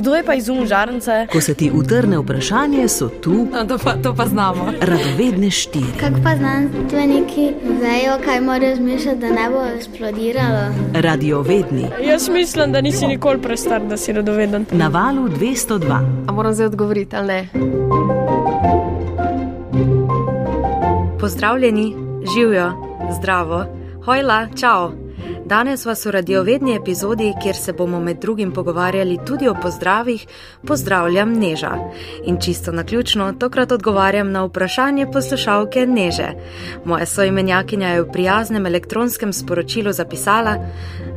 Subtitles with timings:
[0.00, 1.26] Kdo je pa izumil žarnice?
[1.28, 4.72] Ko se ti utrne vprašanje, so tu No, to, pa, to pa znamo.
[4.80, 5.92] radovedne štiri.
[6.00, 7.44] Kako pa znanstveniki
[7.76, 10.64] vejo, kaj morajo zmišljati, da ne bo eksplodiralo?
[10.94, 14.66] Radiovedni Jaz mislim, da nisi nikoli prestar, da si radoveden.
[14.72, 16.00] na valu 202.
[16.28, 17.48] A moram zdaj odgovoriti, ali ne?
[21.20, 21.96] Pozdravljeni,
[22.26, 22.72] živijo,
[23.12, 23.64] zdravo,
[24.04, 24.90] hojla, čau.
[25.50, 30.26] Danes vas v radiovedni epizodi, kjer se bomo med drugim pogovarjali tudi o pozdravih,
[30.66, 31.70] pozdravljam Neža.
[32.24, 36.28] In čisto na ključno, tokrat odgovarjam na vprašanje poslušalke Neže.
[36.84, 40.54] Moja soimenjakinja je v prijaznem elektronskem sporočilu zapisala: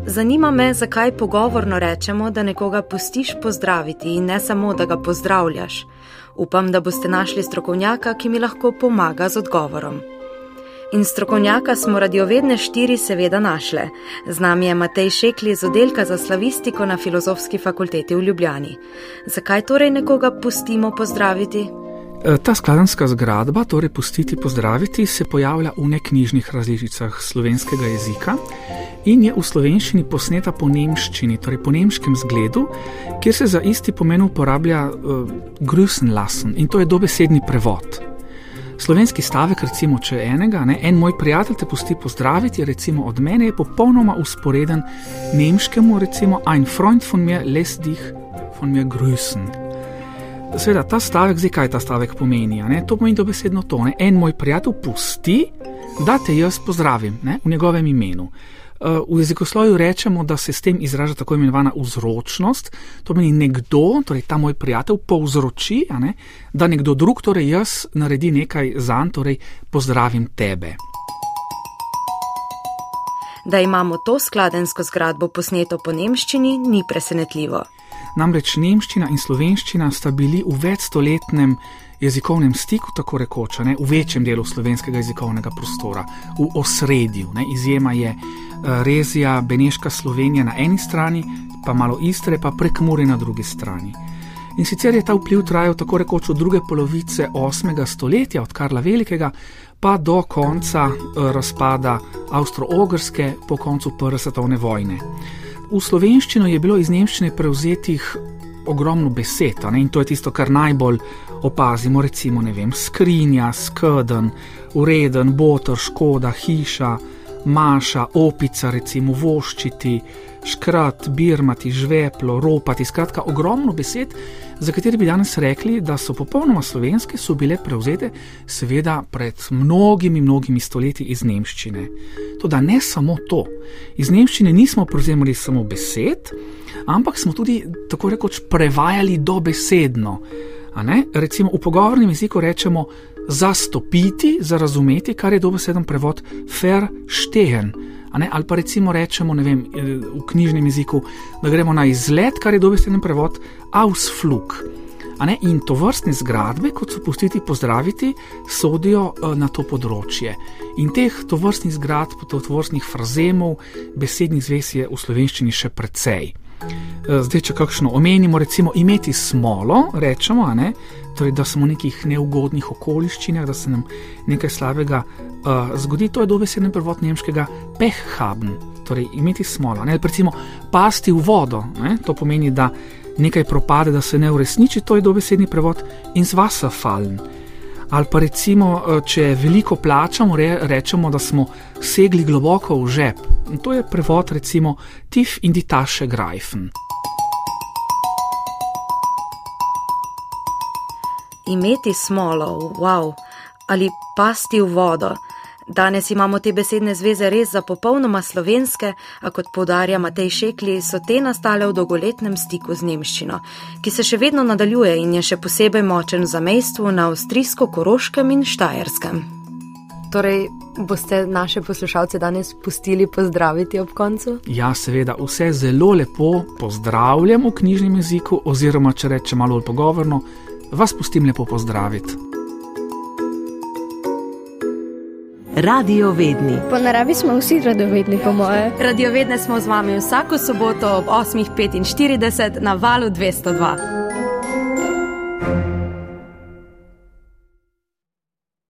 [0.05, 5.85] Zanima me, zakaj pogovorno rečemo, da nekoga pustiš pozdraviti in ne samo, da ga pozdravljaš.
[6.35, 10.01] Upam, da boste našli strokovnjaka, ki mi lahko pomaga z odgovorom.
[10.93, 13.87] In strokovnjaka smo radiovedne štiri seveda našle.
[14.27, 18.77] Z nami je Matej Šekli iz oddelka za slavistiko na Filozofski fakulteti v Ljubljani.
[19.25, 21.65] Zakaj torej nekoga pustimo pozdraviti?
[22.25, 28.37] E, Ta skladanska zgradba, torej pustiti pozdraviti, se pojavlja v neknjižnih različicah slovenskega jezika
[29.05, 32.67] in je v slovenščini posneta po nemščini, torej po nemškem zgledu,
[33.21, 35.27] kjer se za isti pomen uporablja uh,
[35.59, 38.12] grüßen lassen in to je dobesedni prevod.
[38.77, 43.45] Slovenski stavek, recimo, če enega, ne, en moj prijatelj te pusti pozdraviti, recimo od mene,
[43.45, 44.81] je popolnoma usporeden
[45.33, 48.01] nemškemu, recimo, ein Freund von mir lässt dich
[48.59, 49.47] von mir grüßen.
[50.57, 52.61] Seveda, ta stavek, zdaj kaj ta stavek pomeni?
[52.61, 52.83] Ne?
[52.87, 53.83] To pomeni dobesedno to.
[53.87, 53.95] Ne?
[53.99, 55.37] En moj prijatelj pusti,
[56.05, 57.39] da te jaz pozdravim ne?
[57.43, 58.29] v njegovem imenu.
[58.83, 62.71] Uh, V jezikoslovju rečemo, da se s tem izraža tako imenovana vzročnost.
[63.03, 66.13] To pomeni nekdo, torej ta moj prijatelj, povzroči, ne,
[66.53, 69.37] da nekdo drug, torej jaz, naredi nekaj zanj, torej
[69.69, 70.75] pozdravim tebe.
[73.45, 77.63] Da imamo to skladensko zgradbo posneto po nemščini, ni presenetljivo.
[78.17, 81.55] Namreč nemščina in slovenščina sta bili v večstoletnem
[82.03, 86.03] jezikovnem stiku, tako rekoč, ne, v večjem delu slovenskega jezikovnega prostora,
[86.39, 87.31] v osredju.
[87.33, 91.23] Ne, izjema je eh, Rezija, Beneška Slovenija na eni strani,
[91.65, 93.93] pa malo Istre, pa prek Muri na drugi strani.
[94.57, 97.85] In sicer je ta vpliv trajal tako rekoč od druge polovice 8.
[97.85, 99.31] stoletja, od Karla Velikega,
[99.79, 101.99] pa do konca eh, razpada
[102.31, 104.99] Avstro-Ogrske po koncu Prve svetovne vojne.
[105.71, 108.15] V slovenščino je bilo iz nemščine prevzetih
[108.65, 110.99] ogromno besed, ne, in to je tisto, kar najbolj
[111.43, 114.29] opazimo, recimo, vem, skrinja, skrden,
[114.73, 116.97] ureden, botr, škoda, hiša,
[117.45, 119.99] maša, opica, recimo, voščiti,
[120.45, 124.13] škrat, birmati, žveplo, ropati, skratka, ogromno besed,
[124.59, 128.09] za katere bi danes rekli, da so popolnoma slovenske, so bile prevzete,
[128.47, 131.87] seveda, pred mnogimi, mnogimi stoletji iz nemščine.
[132.41, 133.45] Toda ne samo to.
[133.97, 136.31] Iz nemščine nismo prevzemali samo besed,
[136.87, 140.19] ampak smo tudi tako rekoč prevajali dobesedno.
[141.13, 142.87] Recimo v pogovornem jeziku rečemo
[143.27, 146.23] zastopiti, za razumeti, kar je dobeseden prevod
[146.61, 147.73] verstehen.
[148.11, 148.29] A ne?
[148.31, 151.01] Ali pa recimo rečemo vem, v knjižnem jeziku,
[151.41, 153.39] da gremo na izlet, kar je dobeseden prevod
[153.71, 154.53] ausflug.
[155.25, 155.37] Ne?
[155.41, 158.13] In to vrstne zgradbe, kot so pustiti pozdraviti,
[158.49, 160.35] sodijo eh, na to področje.
[160.77, 163.59] In teh to vrstnih zgradb, to vrstnih frazemov,
[163.95, 166.33] besednih zvez je v slovenščini še precej.
[166.63, 170.71] Eh, Zdaj, če kakšno omenimo, recimo imeti smolo, rečemo, ne,
[171.17, 173.83] torej, da smo v nekih neugodnih okoliščinah, da se nam
[174.27, 177.45] nekaj slabega uh, zgodi, to je dobesedni prevod nemškega
[177.79, 178.55] pehhaben,
[178.87, 179.85] torej imeti smolo.
[179.85, 180.31] Ne, recimo
[180.71, 182.71] pasti v vodo, ne, to pomeni, da
[183.17, 185.83] nekaj propade, da se ne uresniči, to je dobesedni prevod
[186.15, 187.19] in z vasa faln.
[187.93, 191.45] Ali pa recimo, eh, če veliko plačamo, re, rečemo, da smo
[191.81, 193.32] segli globoko v žep.
[193.51, 194.75] In to je prevod, recimo,
[195.09, 196.69] tif in ditaše greifen.
[201.47, 203.13] Imeti smolo, wow,
[203.67, 205.15] ali pasti v vodo.
[205.67, 210.99] Danes imamo te besedne zveze res za popolnoma slovenske, a kot podarja Matej Šekli, so
[210.99, 213.39] te nastale v dolgoletnem stiku z nemščino,
[213.81, 218.43] ki se še vedno nadaljuje in je še posebej močen v zamejstvu na avstrijsko-koroškem in
[218.43, 219.23] štajerskem.
[220.13, 224.37] Torej, boste naše poslušalce danes pustili pozdraviti ob koncu?
[224.47, 230.21] Ja, seveda, vse zelo lepo pozdravljam v knjižnem jeziku, oziroma če rečem malo bolj pogovorno,
[230.71, 232.13] vas pustim lepo pozdraviti.
[235.55, 238.71] Radiovedni Po naravi smo vsi radovedni, po moje.
[238.79, 244.02] Radiovedne smo z vami vsako soboto ob 8.45 na valu 202.